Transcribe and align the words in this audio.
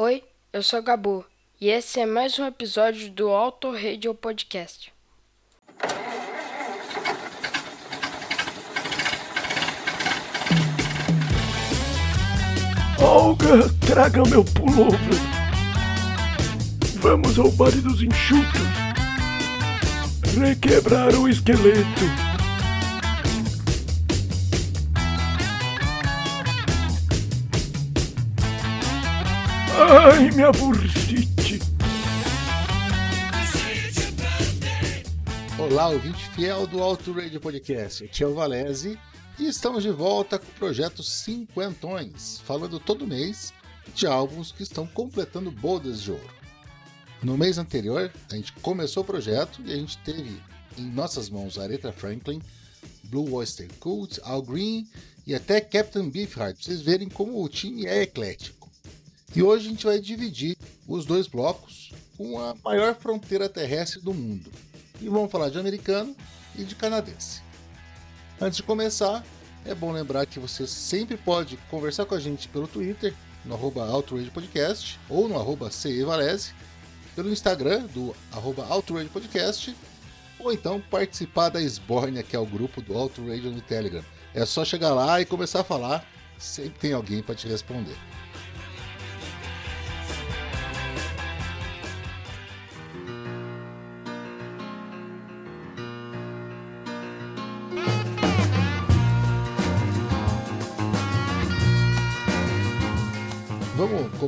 Oi, 0.00 0.22
eu 0.52 0.62
sou 0.62 0.80
Gabu 0.80 1.24
e 1.60 1.70
esse 1.70 1.98
é 1.98 2.06
mais 2.06 2.38
um 2.38 2.46
episódio 2.46 3.10
do 3.10 3.30
Auto 3.30 3.72
Radio 3.72 4.14
Podcast. 4.14 4.92
Olga, 13.02 13.68
traga 13.84 14.22
meu 14.30 14.44
pullover. 14.44 14.98
Vamos 17.00 17.36
ao 17.36 17.50
bar 17.50 17.72
dos 17.72 18.00
enxutos. 18.00 18.68
Requebrar 20.38 21.12
o 21.16 21.28
esqueleto. 21.28 22.27
Ai, 29.90 30.30
minha 30.32 30.52
bursite. 30.52 31.60
Olá, 35.58 35.88
ouvinte 35.88 36.28
fiel 36.32 36.66
do 36.66 36.82
Auto 36.82 37.10
Radio 37.10 37.40
Podcast. 37.40 38.04
Aqui 38.04 38.22
é 38.22 38.26
o 38.26 38.34
Valese 38.34 38.98
e 39.38 39.48
estamos 39.48 39.82
de 39.82 39.90
volta 39.90 40.38
com 40.38 40.44
o 40.44 40.54
projeto 40.56 41.02
Cinquentões, 41.02 42.38
falando 42.44 42.78
todo 42.78 43.06
mês 43.06 43.54
de 43.94 44.06
álbuns 44.06 44.52
que 44.52 44.62
estão 44.62 44.86
completando 44.86 45.50
bodas 45.50 46.02
de 46.02 46.12
ouro. 46.12 46.34
No 47.22 47.38
mês 47.38 47.56
anterior, 47.56 48.12
a 48.30 48.36
gente 48.36 48.52
começou 48.60 49.02
o 49.02 49.06
projeto 49.06 49.62
e 49.64 49.72
a 49.72 49.76
gente 49.76 49.96
teve 50.04 50.38
em 50.76 50.84
nossas 50.84 51.30
mãos 51.30 51.58
Aretha 51.58 51.92
Franklin, 51.92 52.42
Blue 53.04 53.32
Oyster 53.32 53.66
Cult, 53.80 54.20
Al 54.22 54.42
Green 54.42 54.86
e 55.26 55.34
até 55.34 55.62
Captain 55.62 56.10
Beefheart, 56.10 56.56
pra 56.56 56.62
vocês 56.62 56.82
verem 56.82 57.08
como 57.08 57.42
o 57.42 57.48
time 57.48 57.86
é 57.86 58.02
eclético. 58.02 58.57
E 59.34 59.42
hoje 59.42 59.66
a 59.66 59.70
gente 59.70 59.86
vai 59.86 60.00
dividir 60.00 60.56
os 60.86 61.04
dois 61.04 61.26
blocos 61.26 61.92
com 62.16 62.40
a 62.40 62.54
maior 62.64 62.94
fronteira 62.94 63.48
terrestre 63.48 64.00
do 64.00 64.14
mundo. 64.14 64.50
E 65.00 65.08
vamos 65.08 65.30
falar 65.30 65.50
de 65.50 65.58
americano 65.58 66.16
e 66.56 66.64
de 66.64 66.74
canadense. 66.74 67.42
Antes 68.40 68.56
de 68.56 68.62
começar, 68.62 69.24
é 69.64 69.74
bom 69.74 69.92
lembrar 69.92 70.26
que 70.26 70.40
você 70.40 70.66
sempre 70.66 71.16
pode 71.16 71.56
conversar 71.70 72.06
com 72.06 72.14
a 72.14 72.20
gente 72.20 72.48
pelo 72.48 72.66
Twitter, 72.66 73.14
no 73.44 73.54
arroba 73.54 73.86
Podcast, 74.32 74.98
ou 75.08 75.28
no 75.28 75.38
arroba 75.38 75.70
CEValese, 75.70 76.52
pelo 77.14 77.30
Instagram, 77.30 77.86
do 77.86 78.14
arroba 78.32 78.64
Podcast, 79.12 79.76
ou 80.40 80.52
então 80.52 80.80
participar 80.80 81.50
da 81.50 81.60
Esbórnia, 81.60 82.22
que 82.22 82.34
é 82.34 82.38
o 82.38 82.46
grupo 82.46 82.80
do 82.80 82.94
Radio 82.94 83.50
no 83.50 83.60
Telegram. 83.60 84.04
É 84.34 84.46
só 84.46 84.64
chegar 84.64 84.94
lá 84.94 85.20
e 85.20 85.26
começar 85.26 85.60
a 85.60 85.64
falar, 85.64 86.06
sempre 86.38 86.78
tem 86.78 86.92
alguém 86.92 87.22
para 87.22 87.34
te 87.34 87.46
responder. 87.46 87.96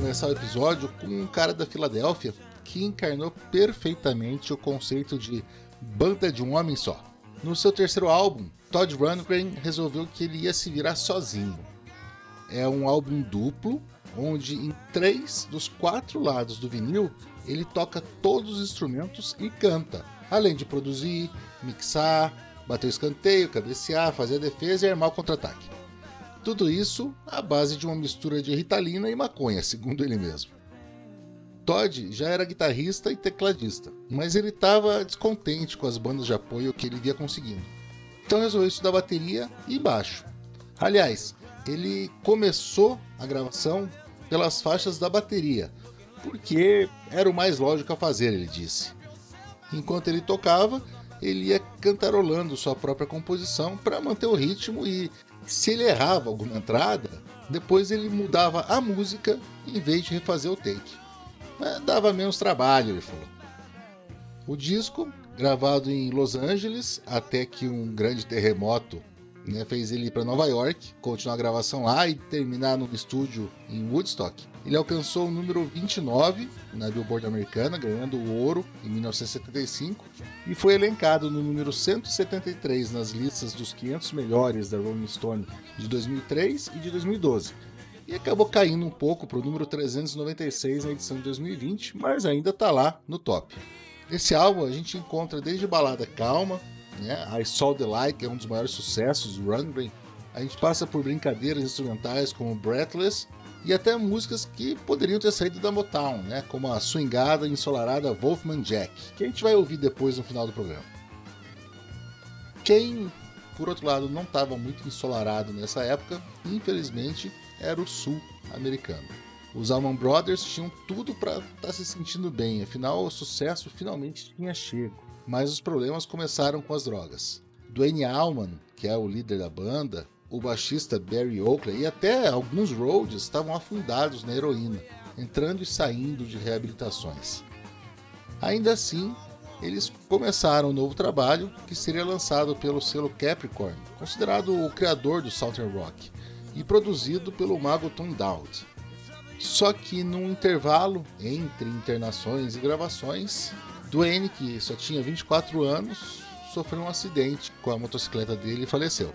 Começar 0.01 0.29
o 0.29 0.33
episódio 0.33 0.89
com 0.99 1.07
um 1.07 1.27
cara 1.27 1.53
da 1.53 1.67
Filadélfia 1.67 2.33
que 2.65 2.83
encarnou 2.83 3.31
perfeitamente 3.53 4.51
o 4.51 4.57
conceito 4.57 5.19
de 5.19 5.45
banda 5.79 6.33
de 6.33 6.43
um 6.43 6.55
homem 6.55 6.75
só. 6.75 7.05
No 7.45 7.55
seu 7.55 7.71
terceiro 7.71 8.09
álbum, 8.09 8.49
Todd 8.71 8.95
Rundgren 8.95 9.51
resolveu 9.63 10.07
que 10.07 10.25
ele 10.25 10.39
ia 10.39 10.55
se 10.55 10.71
virar 10.71 10.97
sozinho. 10.97 11.59
É 12.51 12.67
um 12.67 12.89
álbum 12.89 13.21
duplo, 13.21 13.83
onde 14.17 14.55
em 14.55 14.75
três 14.91 15.47
dos 15.51 15.69
quatro 15.69 16.19
lados 16.19 16.59
do 16.59 16.69
vinil 16.69 17.11
ele 17.47 17.67
toca 17.67 18.03
todos 18.23 18.59
os 18.59 18.71
instrumentos 18.71 19.37
e 19.39 19.51
canta, 19.51 20.03
além 20.31 20.57
de 20.57 20.65
produzir, 20.65 21.31
mixar, 21.63 22.33
bater 22.67 22.87
o 22.87 22.91
escanteio, 22.91 23.51
cabecear, 23.51 24.15
fazer 24.15 24.37
a 24.37 24.41
defesa 24.41 24.87
e 24.87 24.91
armar 24.91 25.11
o 25.11 25.13
contra-ataque. 25.13 25.69
Tudo 26.43 26.71
isso 26.71 27.15
à 27.27 27.43
base 27.43 27.77
de 27.77 27.87
uma 27.87 27.95
mistura 27.95 28.43
de 28.43 28.55
ritalina 28.55 29.11
e 29.11 29.15
maconha, 29.15 29.63
segundo 29.63 30.03
ele 30.03 30.17
mesmo. 30.17 30.53
Todd 31.67 32.11
já 32.11 32.29
era 32.29 32.45
guitarrista 32.45 33.13
e 33.13 33.17
tecladista, 33.17 33.93
mas 34.11 34.35
ele 34.35 34.49
estava 34.49 35.05
descontente 35.05 35.77
com 35.77 35.87
as 35.87 35.99
bandas 35.99 36.27
de 36.27 36.33
apoio 36.33 36.73
que 36.73 36.87
ele 36.87 36.97
via 36.97 37.15
conseguindo. 37.15 37.63
Então 38.25 38.41
resolveu 38.41 38.69
estudar 38.69 38.93
bateria 38.93 39.51
e 39.69 39.79
baixo. 39.79 40.25
Aliás, 40.79 41.35
ele 41.67 42.11
começou 42.23 42.99
a 43.19 43.27
gravação 43.27 43.89
pelas 44.31 44.63
faixas 44.63 44.99
da 44.99 45.09
bateria, 45.09 45.71
porque 46.23 46.89
era 47.11 47.29
o 47.29 47.35
mais 47.35 47.59
lógico 47.59 47.93
a 47.93 47.97
fazer, 47.97 48.33
ele 48.33 48.47
disse. 48.47 48.93
Enquanto 49.73 50.09
ele 50.09 50.21
tocava, 50.21 50.83
ele 51.21 51.47
ia 51.47 51.61
cantarolando 51.81 52.57
sua 52.57 52.75
própria 52.75 53.07
composição 53.07 53.77
para 53.77 54.01
manter 54.01 54.27
o 54.27 54.35
ritmo 54.35 54.87
e 54.87 55.11
se 55.53 55.73
ele 55.73 55.85
errava 55.85 56.29
alguma 56.29 56.57
entrada, 56.57 57.11
depois 57.49 57.91
ele 57.91 58.09
mudava 58.09 58.65
a 58.69 58.81
música 58.81 59.39
em 59.67 59.81
vez 59.81 60.05
de 60.05 60.15
refazer 60.15 60.51
o 60.51 60.57
take. 60.57 60.97
Mas 61.59 61.81
dava 61.81 62.13
menos 62.13 62.39
trabalho, 62.39 62.91
ele 62.91 63.01
falou. 63.01 63.29
O 64.47 64.57
disco, 64.57 65.13
gravado 65.37 65.91
em 65.91 66.11
Los 66.11 66.35
Angeles, 66.35 67.03
até 67.07 67.45
que 67.45 67.69
um 67.69 67.95
grande 67.95 68.25
terremoto 68.25 69.03
né, 69.47 69.65
fez 69.65 69.91
ele 69.91 70.07
ir 70.07 70.11
para 70.11 70.25
Nova 70.25 70.47
York, 70.47 70.95
continuar 71.01 71.35
a 71.35 71.39
gravação 71.39 71.85
lá 71.85 72.07
e 72.09 72.15
terminar 72.15 72.77
no 72.77 72.89
estúdio 72.93 73.51
em 73.69 73.89
Woodstock. 73.91 74.45
Ele 74.65 74.77
alcançou 74.77 75.29
o 75.29 75.31
número 75.31 75.65
29 75.65 76.49
na 76.75 76.91
Billboard 76.91 77.27
americana, 77.27 77.79
ganhando 77.79 78.17
o 78.17 78.37
ouro 78.37 78.65
em 78.85 78.91
1975, 78.91 80.05
e 80.47 80.55
foi 80.55 80.75
elencado 80.75 81.31
no 81.31 81.43
número 81.43 81.73
173 81.73 82.93
nas 82.93 83.11
listas 83.11 83.53
dos 83.55 83.73
500 83.73 84.13
melhores 84.13 84.71
da 84.71 84.79
Rolling 84.79 85.07
Stone 85.07 85.47
de 85.79 85.89
2003 85.89 86.71
e 86.75 86.79
de 86.79 86.91
2012. 86.91 87.55
E 88.07 88.15
acabou 88.15 88.47
caindo 88.47 88.85
um 88.85 88.91
pouco 88.91 89.27
para 89.27 89.39
o 89.39 89.43
número 89.43 89.65
396 89.65 90.85
na 90.85 90.91
edição 90.91 91.17
de 91.17 91.23
2020, 91.23 91.97
mas 91.97 92.27
ainda 92.27 92.51
está 92.51 92.71
lá 92.71 93.01
no 93.07 93.19
top. 93.19 93.55
Nesse 94.11 94.35
álbum 94.35 94.65
a 94.65 94.71
gente 94.71 94.99
encontra 94.99 95.41
desde 95.41 95.67
balada 95.67 96.05
calma, 96.05 96.61
né? 97.01 97.27
I 97.41 97.45
Saw 97.45 97.75
the 97.75 97.85
que 98.13 98.25
é 98.25 98.29
um 98.29 98.37
dos 98.37 98.47
maiores 98.47 98.71
sucessos 98.71 99.37
do 99.37 99.51
Rundgren. 99.51 99.91
A 100.35 100.41
gente 100.41 100.57
passa 100.59 100.87
por 100.87 101.03
brincadeiras 101.03 101.63
instrumentais 101.63 102.33
como 102.33 102.55
Breathless 102.55 103.27
e 103.65 103.73
até 103.73 103.97
músicas 103.97 104.45
que 104.45 104.77
poderiam 104.87 105.19
ter 105.19 105.33
saído 105.33 105.59
da 105.59 105.71
Motown, 105.71 106.23
né? 106.23 106.43
como 106.49 106.73
a 106.73 106.81
swingada 106.81 107.47
e 107.47 107.51
ensolarada 107.51 108.15
Wolfman 108.15 108.63
Jack, 108.63 108.93
que 109.17 109.25
a 109.25 109.27
gente 109.27 109.43
vai 109.43 109.55
ouvir 109.55 109.77
depois 109.77 110.17
no 110.17 110.25
final 110.25 110.47
do 110.47 110.53
programa. 110.53 110.85
Quem, 112.65 113.11
por 113.57 113.69
outro 113.69 113.87
lado, 113.87 114.09
não 114.09 114.23
estava 114.23 114.57
muito 114.57 114.87
ensolarado 114.87 115.53
nessa 115.53 115.83
época, 115.83 116.23
infelizmente, 116.45 117.33
era 117.61 117.81
o 117.81 117.87
sul 117.87 118.21
americano. 118.55 119.09
Os 119.55 119.71
Allman 119.71 119.97
Brothers 119.97 120.45
tinham 120.45 120.71
tudo 120.87 121.13
para 121.15 121.39
estar 121.39 121.45
tá 121.61 121.73
se 121.73 121.85
sentindo 121.85 122.31
bem, 122.31 122.63
afinal 122.63 123.05
o 123.05 123.11
sucesso 123.11 123.69
finalmente 123.69 124.33
tinha 124.37 124.55
chego 124.55 125.10
mas 125.27 125.53
os 125.53 125.61
problemas 125.61 126.07
começaram 126.07 126.61
com 126.61 126.75
as 126.75 126.85
drogas. 126.85 127.43
Dwayne 127.69 128.05
Allman, 128.05 128.59
que 128.77 128.89
é 128.89 128.97
o 128.97 129.07
líder 129.07 129.39
da 129.39 129.51
banda, 129.51 130.07
o 130.31 130.41
baixista 130.41 130.99
Barry 130.99 131.41
Oakley 131.41 131.81
e 131.81 131.87
até 131.87 132.29
alguns 132.29 132.71
Rhodes 132.73 133.23
estavam 133.23 133.55
afundados 133.55 134.25
na 134.25 134.35
heroína, 134.35 134.81
entrando 135.19 135.63
e 135.63 135.67
saindo 135.67 136.25
de 136.25 136.37
reabilitações. 136.37 137.43
Ainda 138.41 138.73
assim, 138.73 139.15
eles 139.61 139.93
começaram 140.09 140.71
um 140.71 140.73
novo 140.73 140.95
trabalho 140.95 141.53
que 141.67 141.75
seria 141.75 142.05
lançado 142.05 142.57
pelo 142.57 142.81
selo 142.81 143.11
Capricorn, 143.11 143.77
considerado 143.99 144.65
o 144.65 144.71
criador 144.71 145.21
do 145.21 145.31
Southern 145.31 145.77
Rock, 145.77 146.11
e 146.55 146.65
produzido 146.65 147.31
pelo 147.31 147.59
mago 147.59 147.91
Tom 147.91 148.13
Dowd. 148.13 148.67
Só 149.39 149.73
que 149.73 150.03
num 150.03 150.31
intervalo 150.31 151.05
entre 151.19 151.69
internações 151.69 152.57
e 152.57 152.61
gravações, 152.61 153.53
Duane, 153.91 154.29
que 154.29 154.61
só 154.61 154.77
tinha 154.77 155.03
24 155.03 155.65
anos, 155.65 156.23
sofreu 156.55 156.83
um 156.83 156.89
acidente 156.89 157.51
com 157.61 157.73
a 157.73 157.79
motocicleta 157.79 158.37
dele 158.37 158.63
e 158.63 158.67
faleceu. 158.67 159.13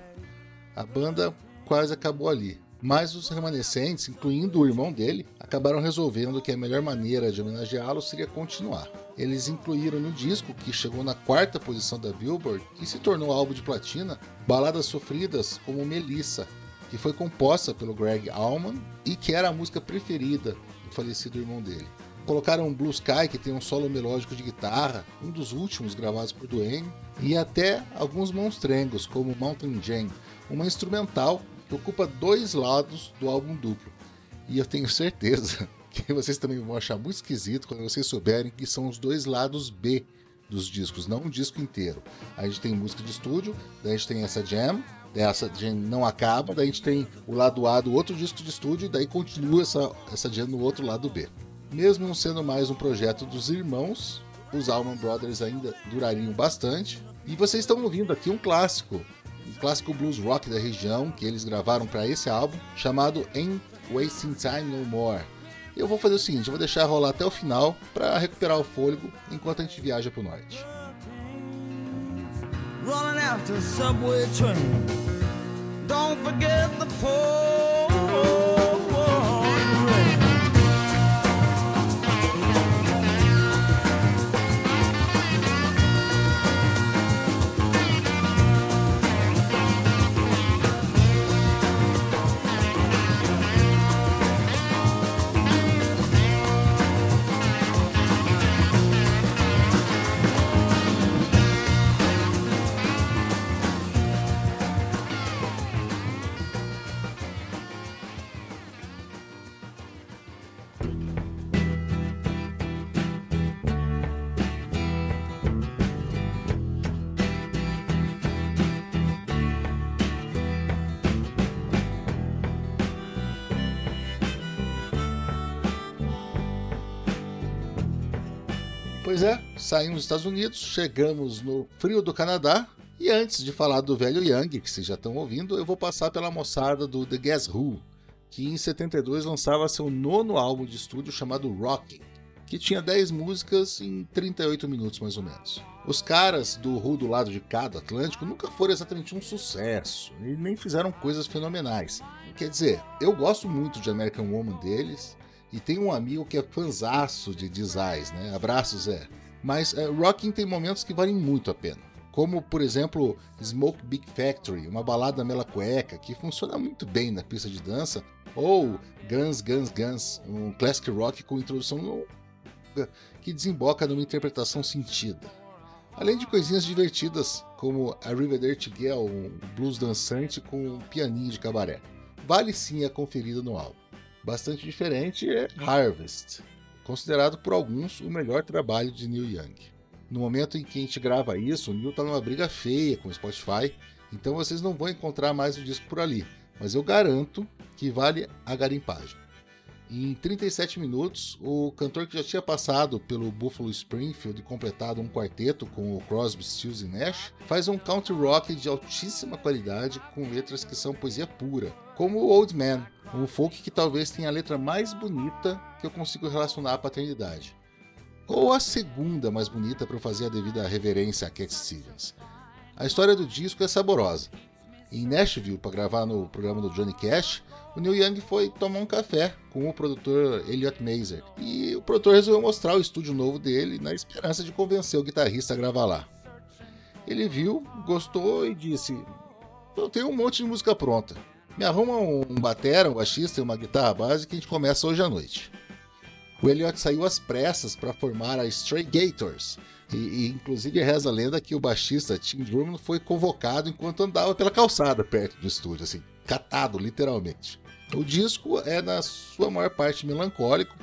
A 0.75 0.85
banda 0.85 1.33
quase 1.63 1.93
acabou 1.93 2.27
ali, 2.27 2.59
mas 2.81 3.15
os 3.15 3.29
remanescentes, 3.29 4.09
incluindo 4.09 4.59
o 4.59 4.67
irmão 4.67 4.91
dele, 4.91 5.25
acabaram 5.39 5.79
resolvendo 5.79 6.41
que 6.41 6.51
a 6.51 6.57
melhor 6.57 6.81
maneira 6.81 7.31
de 7.31 7.41
homenageá-lo 7.41 8.01
seria 8.01 8.27
continuar. 8.27 8.89
Eles 9.17 9.47
incluíram 9.47 9.97
no 9.97 10.11
disco, 10.11 10.53
que 10.53 10.73
chegou 10.73 11.05
na 11.05 11.13
quarta 11.13 11.57
posição 11.57 11.97
da 11.97 12.11
Billboard 12.11 12.61
e 12.81 12.85
se 12.85 12.99
tornou 12.99 13.31
álbum 13.31 13.53
de 13.53 13.61
platina, 13.61 14.19
baladas 14.45 14.87
sofridas 14.87 15.57
como 15.65 15.85
Melissa, 15.85 16.45
que 16.89 16.97
foi 16.97 17.13
composta 17.13 17.73
pelo 17.73 17.93
Greg 17.93 18.29
Allman 18.29 18.75
e 19.05 19.15
que 19.15 19.33
era 19.33 19.47
a 19.47 19.53
música 19.53 19.79
preferida 19.79 20.51
do 20.83 20.91
falecido 20.91 21.39
irmão 21.39 21.61
dele. 21.61 21.87
Colocaram 22.25 22.73
Blue 22.73 22.89
Sky, 22.89 23.27
que 23.29 23.37
tem 23.37 23.53
um 23.53 23.61
solo 23.61 23.89
melódico 23.89 24.35
de 24.35 24.41
guitarra, 24.41 25.05
um 25.23 25.29
dos 25.29 25.51
últimos 25.51 25.93
gravados 25.93 26.31
por 26.31 26.47
Duane, 26.47 26.91
e 27.21 27.37
até 27.37 27.83
alguns 27.95 28.31
monstrengos, 28.31 29.05
como 29.05 29.35
Mountain 29.35 29.79
Jam, 29.81 30.09
uma 30.49 30.65
instrumental 30.65 31.41
que 31.69 31.75
ocupa 31.75 32.07
dois 32.07 32.53
lados 32.53 33.13
do 33.19 33.29
álbum 33.29 33.55
duplo. 33.55 33.91
E 34.49 34.57
eu 34.57 34.65
tenho 34.65 34.89
certeza 34.89 35.69
que 35.91 36.11
vocês 36.13 36.37
também 36.37 36.59
vão 36.59 36.75
achar 36.75 36.97
muito 36.97 37.15
esquisito 37.15 37.67
quando 37.67 37.83
vocês 37.83 38.05
souberem 38.07 38.51
que 38.55 38.65
são 38.65 38.87
os 38.87 38.97
dois 38.97 39.25
lados 39.25 39.69
B 39.69 40.03
dos 40.49 40.67
discos, 40.67 41.07
não 41.07 41.23
um 41.23 41.29
disco 41.29 41.61
inteiro. 41.61 42.01
A 42.35 42.47
gente 42.47 42.59
tem 42.59 42.75
música 42.75 43.03
de 43.03 43.11
estúdio, 43.11 43.55
daí 43.83 43.93
a 43.93 43.97
gente 43.97 44.07
tem 44.07 44.23
essa 44.23 44.45
jam, 44.45 44.83
essa 45.15 45.49
jam 45.53 45.75
não 45.75 46.05
acaba, 46.05 46.53
daí 46.53 46.63
a 46.63 46.71
gente 46.71 46.81
tem 46.81 47.07
o 47.25 47.33
lado 47.33 47.67
A 47.67 47.81
do 47.81 47.93
outro 47.93 48.15
disco 48.15 48.43
de 48.43 48.49
estúdio, 48.49 48.89
daí 48.89 49.07
continua 49.07 49.61
essa, 49.61 49.91
essa 50.11 50.31
jam 50.31 50.47
no 50.47 50.59
outro 50.59 50.85
lado 50.85 51.09
B. 51.09 51.27
Mesmo 51.71 52.07
não 52.07 52.13
sendo 52.13 52.43
mais 52.43 52.69
um 52.69 52.75
projeto 52.75 53.25
dos 53.25 53.49
irmãos, 53.49 54.21
os 54.53 54.69
Allman 54.69 54.95
Brothers 54.95 55.41
ainda 55.41 55.73
durariam 55.91 56.31
bastante. 56.31 57.01
E 57.25 57.35
vocês 57.35 57.63
estão 57.63 57.81
ouvindo 57.83 58.13
aqui 58.13 58.29
um 58.29 58.37
clássico, 58.37 59.03
um 59.47 59.53
clássico 59.59 59.93
blues 59.93 60.19
rock 60.19 60.49
da 60.49 60.59
região 60.59 61.11
que 61.11 61.25
eles 61.25 61.43
gravaram 61.43 61.85
para 61.85 62.07
esse 62.07 62.29
álbum, 62.29 62.57
chamado 62.75 63.27
Ain't 63.35 63.61
Wasting 63.91 64.33
Time 64.33 64.63
No 64.63 64.85
More. 64.85 65.23
Eu 65.75 65.87
vou 65.87 65.97
fazer 65.97 66.15
o 66.15 66.19
seguinte, 66.19 66.47
eu 66.47 66.51
vou 66.51 66.59
deixar 66.59 66.85
rolar 66.85 67.09
até 67.09 67.25
o 67.25 67.31
final 67.31 67.75
para 67.93 68.17
recuperar 68.17 68.57
o 68.57 68.63
fôlego 68.63 69.11
enquanto 69.31 69.61
a 69.61 69.65
gente 69.65 69.81
viaja 69.81 70.09
para 70.09 70.21
o 70.21 70.23
norte. 70.23 70.65
Running 72.85 73.19
after 73.19 73.59
subway 73.61 74.25
train. 74.37 74.55
Don't 75.87 76.23
forget 76.23 76.69
the 76.79 76.85
Pois 77.01 77.74
saímos 129.65 129.95
dos 129.95 130.03
Estados 130.03 130.25
Unidos, 130.25 130.59
chegamos 130.59 131.41
no 131.41 131.67
frio 131.79 132.01
do 132.01 132.13
Canadá. 132.13 132.67
E 132.99 133.09
antes 133.09 133.43
de 133.43 133.51
falar 133.51 133.81
do 133.81 133.97
velho 133.97 134.23
Young, 134.23 134.47
que 134.47 134.69
vocês 134.69 134.85
já 134.85 134.93
estão 134.93 135.15
ouvindo, 135.15 135.57
eu 135.57 135.65
vou 135.65 135.75
passar 135.75 136.11
pela 136.11 136.31
moçada 136.31 136.87
do 136.87 137.05
The 137.05 137.17
Guess 137.17 137.49
Who, 137.49 137.81
que 138.29 138.47
em 138.47 138.55
72 138.55 139.25
lançava 139.25 139.67
seu 139.67 139.89
nono 139.89 140.37
álbum 140.37 140.65
de 140.65 140.75
estúdio 140.75 141.11
chamado 141.11 141.51
Rocking, 141.51 141.99
que 142.45 142.59
tinha 142.59 142.81
10 142.81 143.09
músicas 143.09 143.81
em 143.81 144.05
38 144.13 144.69
minutos 144.69 144.99
mais 144.99 145.17
ou 145.17 145.23
menos. 145.23 145.61
Os 145.85 146.01
caras 146.01 146.55
do 146.55 146.77
Who 146.77 146.95
do 146.95 147.07
lado 147.07 147.31
de 147.31 147.39
cá 147.39 147.67
do 147.67 147.79
Atlântico 147.79 148.23
nunca 148.23 148.49
foram 148.51 148.71
exatamente 148.71 149.15
um 149.15 149.21
sucesso, 149.21 150.13
e 150.21 150.37
nem 150.37 150.55
fizeram 150.55 150.91
coisas 150.91 151.25
fenomenais. 151.25 152.01
Quer 152.37 152.49
dizer, 152.49 152.83
eu 153.01 153.13
gosto 153.15 153.49
muito 153.49 153.81
de 153.81 153.89
American 153.89 154.31
Woman 154.31 154.59
deles, 154.59 155.17
e 155.51 155.59
tem 155.59 155.79
um 155.79 155.91
amigo 155.91 156.23
que 156.23 156.37
é 156.37 156.43
fanzaço 156.43 157.33
de 157.33 157.49
designs, 157.49 158.11
né? 158.11 158.33
Abraço, 158.35 158.77
Zé. 158.77 159.07
Mas 159.45 159.75
é, 159.75 159.85
Rocking 159.85 160.31
tem 160.31 160.43
momentos 160.43 160.83
que 160.83 160.91
valem 160.91 161.13
muito 161.13 161.51
a 161.51 161.53
pena. 161.53 161.77
Como, 162.11 162.41
por 162.41 162.61
exemplo, 162.61 163.15
Smoke 163.39 163.85
Big 163.85 164.03
Factory, 164.09 164.67
uma 164.67 164.81
balada 164.81 165.23
mela 165.23 165.45
cueca, 165.45 165.99
que 165.99 166.15
funciona 166.15 166.57
muito 166.57 166.83
bem 166.83 167.11
na 167.11 167.21
pista 167.21 167.47
de 167.47 167.61
dança. 167.61 168.03
Ou 168.35 168.79
Guns, 169.07 169.41
Guns, 169.41 169.69
Guns, 169.69 170.19
um 170.27 170.51
classic 170.51 170.89
rock 170.89 171.21
com 171.21 171.37
introdução 171.37 172.03
que 173.21 173.31
desemboca 173.31 173.85
numa 173.85 174.01
interpretação 174.01 174.63
sentida. 174.63 175.31
Além 175.93 176.17
de 176.17 176.25
coisinhas 176.25 176.65
divertidas, 176.65 177.45
como 177.57 177.95
a 178.03 178.09
Arrivederci 178.09 178.73
Girl, 178.75 179.05
um 179.05 179.29
blues 179.55 179.77
dançante 179.77 180.41
com 180.41 180.69
um 180.69 180.79
pianinho 180.79 181.29
de 181.29 181.39
cabaré. 181.39 181.79
Vale 182.27 182.51
sim 182.51 182.83
a 182.83 182.89
conferida 182.89 183.43
no 183.43 183.59
álbum 183.59 183.85
bastante 184.25 184.65
diferente 184.65 185.29
é 185.29 185.47
Harvest, 185.59 186.41
considerado 186.85 187.37
por 187.39 187.51
alguns 187.51 187.99
o 187.99 188.09
melhor 188.09 188.43
trabalho 188.43 188.91
de 188.91 189.07
Neil 189.09 189.29
Young. 189.29 189.55
No 190.09 190.19
momento 190.19 190.57
em 190.57 190.63
que 190.63 190.77
a 190.77 190.81
gente 190.81 190.99
grava 190.99 191.37
isso, 191.37 191.71
o 191.71 191.73
Neil 191.73 191.89
está 191.89 192.03
numa 192.03 192.21
briga 192.21 192.47
feia 192.47 192.95
com 192.95 193.09
o 193.09 193.13
Spotify, 193.13 193.75
então 194.13 194.35
vocês 194.35 194.61
não 194.61 194.73
vão 194.73 194.87
encontrar 194.87 195.33
mais 195.33 195.57
o 195.57 195.63
disco 195.63 195.87
por 195.89 195.99
ali, 195.99 196.25
mas 196.59 196.75
eu 196.75 196.83
garanto 196.83 197.45
que 197.75 197.89
vale 197.89 198.29
a 198.45 198.55
garimpagem. 198.55 199.24
Em 199.89 200.15
37 200.15 200.79
minutos, 200.79 201.37
o 201.39 201.71
cantor 201.73 202.07
que 202.07 202.17
já 202.17 202.23
tinha 202.23 202.41
passado 202.41 202.99
pelo 202.99 203.31
Buffalo 203.31 203.69
Springfield 203.69 204.39
e 204.39 204.43
completado 204.43 204.99
um 204.99 205.07
quarteto 205.07 205.67
com 205.67 205.95
o 205.95 206.01
Crosby, 206.01 206.43
Stills 206.43 206.83
e 206.83 206.87
Nash, 206.87 207.31
faz 207.45 207.67
um 207.67 207.77
country 207.77 208.13
rock 208.13 208.55
de 208.55 208.67
altíssima 208.67 209.37
qualidade 209.37 209.99
com 210.15 210.27
letras 210.27 210.63
que 210.63 210.75
são 210.75 210.93
poesia 210.93 211.27
pura, 211.27 211.69
como 211.95 212.17
o 212.17 212.29
Old 212.29 212.55
Man, 212.55 212.85
um 213.13 213.27
folk 213.27 213.61
que 213.61 213.69
talvez 213.69 214.09
tenha 214.09 214.27
a 214.27 214.31
letra 214.31 214.57
mais 214.57 214.91
bonita 214.91 215.61
que 215.79 215.85
eu 215.85 215.91
consigo 215.91 216.27
relacionar 216.27 216.73
à 216.73 216.77
paternidade. 216.79 217.55
Ou 218.27 218.51
a 218.53 218.59
segunda 218.59 219.29
mais 219.29 219.47
bonita 219.47 219.85
para 219.85 219.99
fazer 219.99 220.25
a 220.25 220.29
devida 220.29 220.67
reverência 220.67 221.27
a 221.27 221.29
Cat 221.29 221.53
Stevens. 221.53 222.15
A 222.75 222.87
história 222.87 223.15
do 223.15 223.25
disco 223.25 223.63
é 223.63 223.67
saborosa. 223.67 224.31
Em 224.95 225.05
Nashville, 225.05 225.57
para 225.57 225.71
gravar 225.71 226.05
no 226.05 226.29
programa 226.29 226.61
do 226.61 226.69
Johnny 226.69 226.93
Cash, 226.93 227.43
o 227.75 227.81
Neil 227.81 227.95
Young 227.95 228.21
foi 228.21 228.49
tomar 228.49 228.79
um 228.79 228.85
café 228.85 229.35
com 229.51 229.67
o 229.67 229.73
produtor 229.73 230.49
Elliot 230.49 230.81
Mazer. 230.81 231.21
E 231.37 231.75
o 231.75 231.81
produtor 231.81 232.13
resolveu 232.13 232.41
mostrar 232.41 232.77
o 232.77 232.79
estúdio 232.79 233.13
novo 233.13 233.37
dele 233.37 233.77
na 233.77 233.93
esperança 233.93 234.41
de 234.41 234.53
convencer 234.53 234.97
o 234.97 235.03
guitarrista 235.03 235.53
a 235.53 235.57
gravar 235.57 235.83
lá. 235.85 236.07
Ele 237.05 237.27
viu, 237.27 237.61
gostou 237.85 238.47
e 238.47 238.55
disse: 238.55 238.97
Eu 239.75 239.89
tenho 239.89 240.07
um 240.07 240.15
monte 240.15 240.37
de 240.37 240.45
música 240.45 240.73
pronta. 240.73 241.13
Me 241.57 241.65
arruma 241.65 241.97
um 241.97 242.23
batera, 242.39 242.89
um 242.89 242.93
baixista 242.93 243.41
e 243.41 243.43
uma 243.43 243.57
guitarra 243.57 243.93
base 243.93 244.25
que 244.25 244.33
a 244.33 244.39
gente 244.39 244.47
começa 244.47 244.87
hoje 244.87 245.01
à 245.01 245.09
noite. 245.09 245.51
O 246.41 246.49
Elliot 246.49 246.79
saiu 246.79 247.03
às 247.03 247.19
pressas 247.19 247.75
para 247.75 247.91
formar 247.91 248.39
a 248.39 248.45
Stray 248.45 248.83
Gators, 248.83 249.59
e, 249.93 249.97
e, 249.97 250.27
inclusive 250.29 250.81
reza 250.81 251.09
a 251.09 251.11
lenda 251.11 251.39
que 251.39 251.53
o 251.53 251.59
baixista 251.59 252.17
Tim 252.17 252.39
Drummond 252.43 252.81
foi 252.81 252.99
convocado 252.99 253.69
enquanto 253.69 254.03
andava 254.03 254.33
pela 254.33 254.49
calçada 254.49 255.03
perto 255.03 255.39
do 255.39 255.47
estúdio, 255.47 255.83
assim, 255.83 256.01
catado 256.25 256.77
literalmente. 256.79 257.59
O 257.93 258.03
disco 258.03 258.59
é, 258.59 258.81
na 258.81 259.01
sua 259.01 259.51
maior 259.51 259.69
parte, 259.69 260.05
melancólico. 260.05 260.75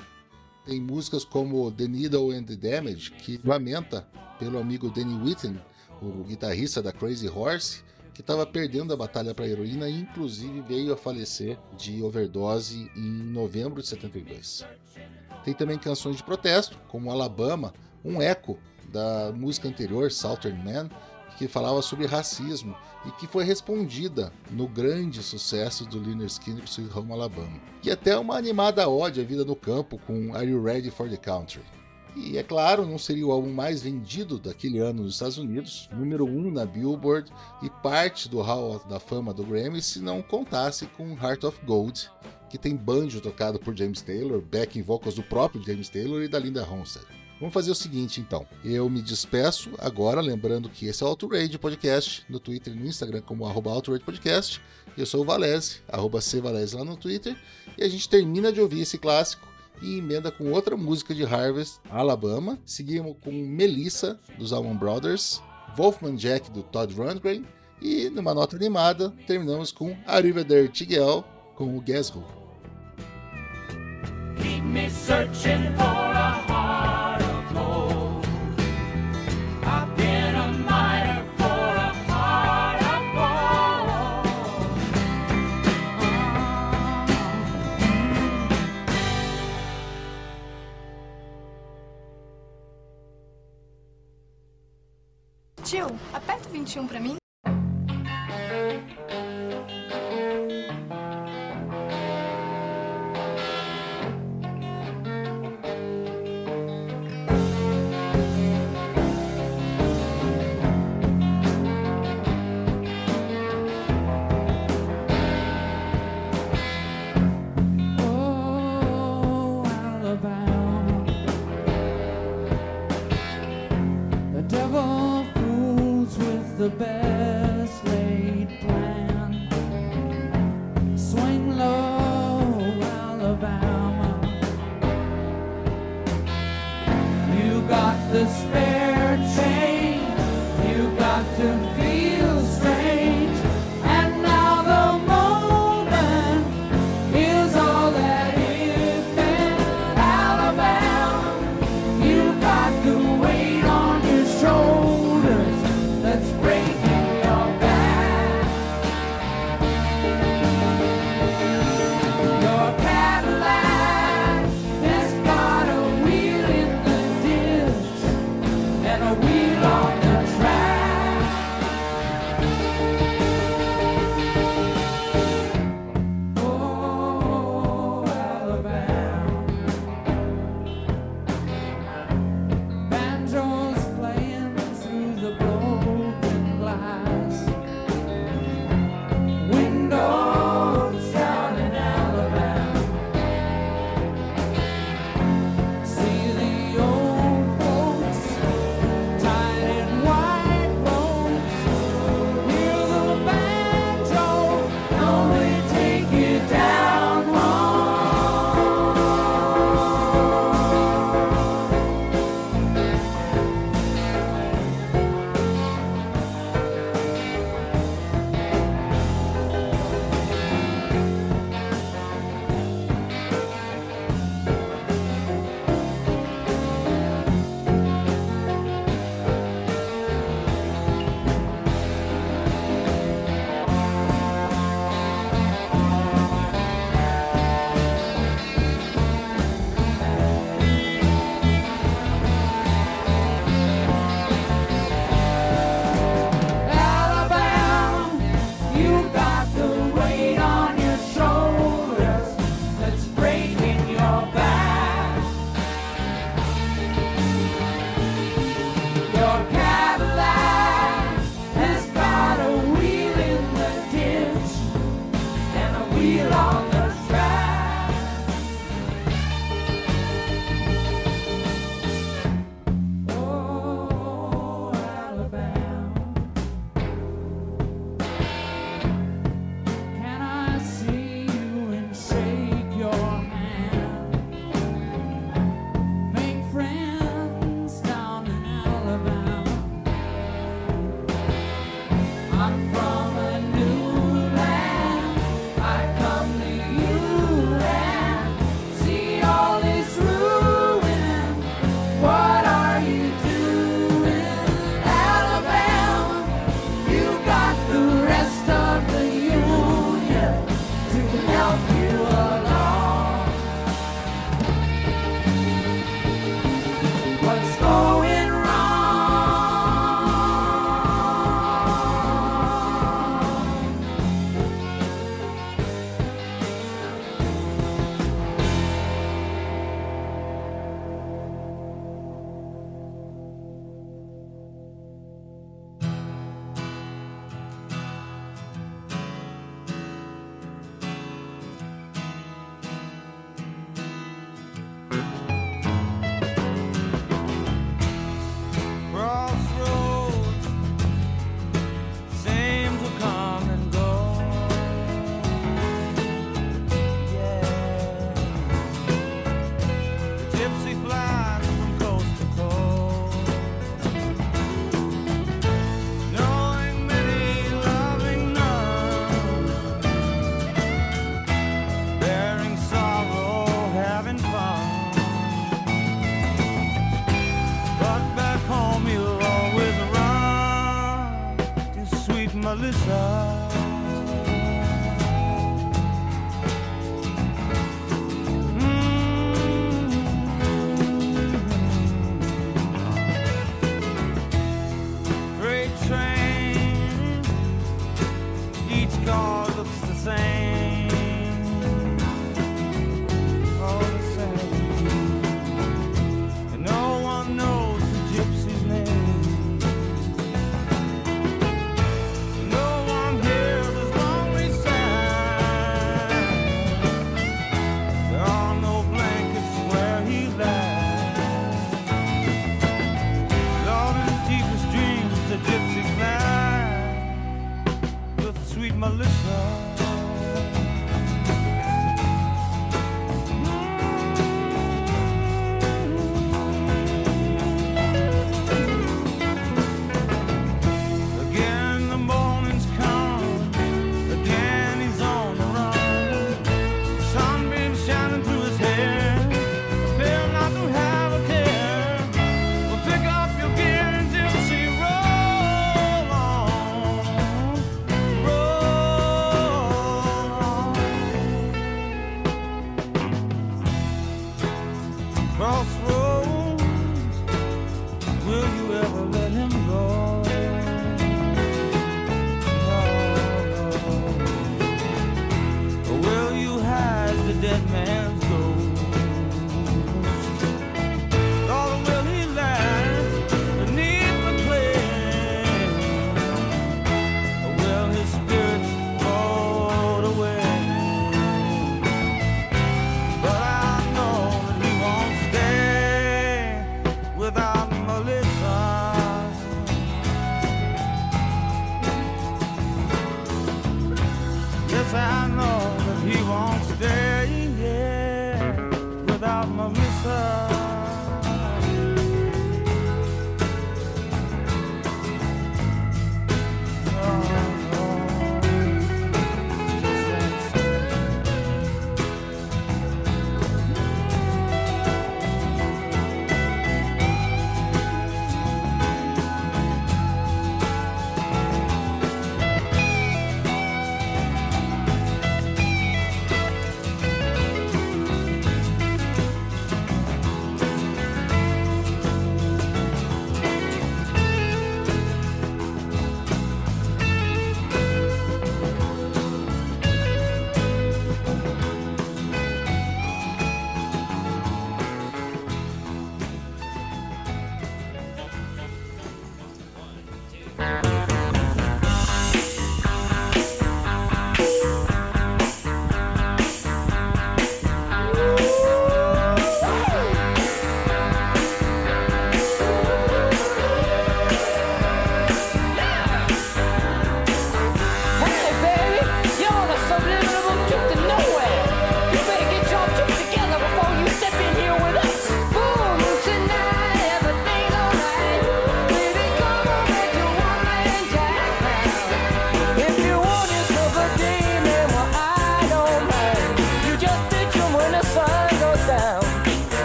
Tem 0.64 0.80
músicas 0.80 1.24
como 1.24 1.70
The 1.72 1.88
Needle 1.88 2.32
and 2.32 2.44
the 2.44 2.54
Damage, 2.54 3.10
que 3.10 3.40
lamenta 3.44 4.06
pelo 4.38 4.58
amigo 4.58 4.88
Danny 4.88 5.16
Whitten, 5.16 5.60
o 6.00 6.22
guitarrista 6.22 6.80
da 6.80 6.92
Crazy 6.92 7.28
Horse, 7.28 7.82
que 8.14 8.20
estava 8.20 8.46
perdendo 8.46 8.92
a 8.92 8.96
batalha 8.96 9.34
para 9.34 9.44
a 9.44 9.48
heroína 9.48 9.88
e 9.88 10.00
inclusive 10.00 10.60
veio 10.60 10.92
a 10.92 10.96
falecer 10.96 11.58
de 11.76 12.02
overdose 12.02 12.90
em 12.94 13.22
novembro 13.32 13.82
de 13.82 13.88
72. 13.88 14.64
Tem 15.44 15.52
também 15.54 15.78
canções 15.78 16.16
de 16.16 16.22
protesto, 16.22 16.78
como 16.86 17.10
Alabama, 17.10 17.74
um 18.04 18.22
eco 18.22 18.58
da 18.92 19.32
música 19.32 19.68
anterior, 19.68 20.10
Southern 20.12 20.62
Man, 20.62 20.90
que 21.36 21.48
falava 21.48 21.82
sobre 21.82 22.06
racismo 22.06 22.76
e 23.04 23.10
que 23.12 23.26
foi 23.26 23.44
respondida 23.44 24.32
no 24.50 24.68
grande 24.68 25.22
sucesso 25.22 25.84
do 25.84 25.98
Lynyrd 25.98 26.30
Skynyrd 26.30 26.70
Sweet 26.70 26.96
Home 26.96 27.12
Alabama. 27.12 27.60
E 27.82 27.90
até 27.90 28.16
uma 28.16 28.36
animada 28.36 28.88
ode 28.88 29.20
à 29.20 29.24
vida 29.24 29.44
no 29.44 29.56
campo 29.56 29.98
com 30.06 30.34
Are 30.34 30.46
You 30.46 30.62
Ready 30.62 30.90
for 30.90 31.08
the 31.08 31.16
Country? 31.16 31.62
E 32.14 32.36
é 32.36 32.42
claro, 32.42 32.86
não 32.86 32.98
seria 32.98 33.26
o 33.26 33.32
álbum 33.32 33.50
mais 33.50 33.82
vendido 33.82 34.38
daquele 34.38 34.78
ano 34.78 35.02
nos 35.02 35.14
Estados 35.14 35.38
Unidos, 35.38 35.88
número 35.92 36.26
1 36.26 36.28
um 36.28 36.50
na 36.50 36.66
Billboard 36.66 37.32
e 37.62 37.70
parte 37.70 38.28
do 38.28 38.42
Hall 38.42 38.78
da 38.86 39.00
Fama 39.00 39.32
do 39.32 39.42
Grammy 39.42 39.80
se 39.80 39.98
não 39.98 40.20
contasse 40.20 40.86
com 40.88 41.16
Heart 41.16 41.44
of 41.44 41.64
Gold, 41.64 42.10
que 42.50 42.58
tem 42.58 42.76
banjo 42.76 43.20
tocado 43.20 43.58
por 43.58 43.74
James 43.74 44.02
Taylor, 44.02 44.42
backing 44.42 44.82
vocals 44.82 45.14
do 45.14 45.22
próprio 45.22 45.64
James 45.64 45.88
Taylor 45.88 46.22
e 46.22 46.28
da 46.28 46.38
Linda 46.38 46.62
Ronstadt. 46.62 47.21
Vamos 47.42 47.54
fazer 47.54 47.72
o 47.72 47.74
seguinte, 47.74 48.20
então. 48.20 48.46
Eu 48.64 48.88
me 48.88 49.02
despeço 49.02 49.70
agora, 49.80 50.20
lembrando 50.20 50.68
que 50.68 50.86
esse 50.86 51.02
é 51.02 51.06
o 51.06 51.08
Outrage 51.08 51.58
Podcast, 51.58 52.24
no 52.28 52.38
Twitter 52.38 52.72
e 52.72 52.76
no 52.76 52.86
Instagram 52.86 53.20
como 53.20 53.44
arroba 53.44 53.72
Outrage 53.72 54.04
Podcast. 54.04 54.62
Eu 54.96 55.04
sou 55.04 55.22
o 55.22 55.24
Valese, 55.24 55.80
arroba 55.88 56.20
Valese 56.40 56.76
lá 56.76 56.84
no 56.84 56.96
Twitter. 56.96 57.36
E 57.76 57.82
a 57.82 57.88
gente 57.88 58.08
termina 58.08 58.52
de 58.52 58.60
ouvir 58.60 58.82
esse 58.82 58.96
clássico 58.96 59.44
e 59.82 59.98
emenda 59.98 60.30
com 60.30 60.52
outra 60.52 60.76
música 60.76 61.12
de 61.12 61.24
Harvest, 61.24 61.80
Alabama. 61.90 62.60
Seguimos 62.64 63.16
com 63.20 63.32
Melissa, 63.32 64.20
dos 64.38 64.52
Alman 64.52 64.76
Brothers, 64.76 65.42
Wolfman 65.76 66.14
Jack, 66.14 66.48
do 66.48 66.62
Todd 66.62 66.94
Rundgren, 66.94 67.44
e 67.80 68.08
numa 68.08 68.32
nota 68.32 68.54
animada, 68.54 69.12
terminamos 69.26 69.72
com 69.72 69.96
Arrivederci 70.06 70.86
Gel, 70.88 71.24
com 71.56 71.76
o 71.76 71.80
Guess 71.80 72.12
Who. 72.14 72.24
Tio, 95.62 95.86
aperta 96.12 96.48
o 96.48 96.52
21 96.52 96.88
pra 96.88 96.98
mim. 96.98 97.21
got 137.72 137.96
the 138.12 138.26
spare 138.26 139.16
chain. 139.34 140.00
You 140.68 140.94
got 140.98 141.24
to 141.38 141.81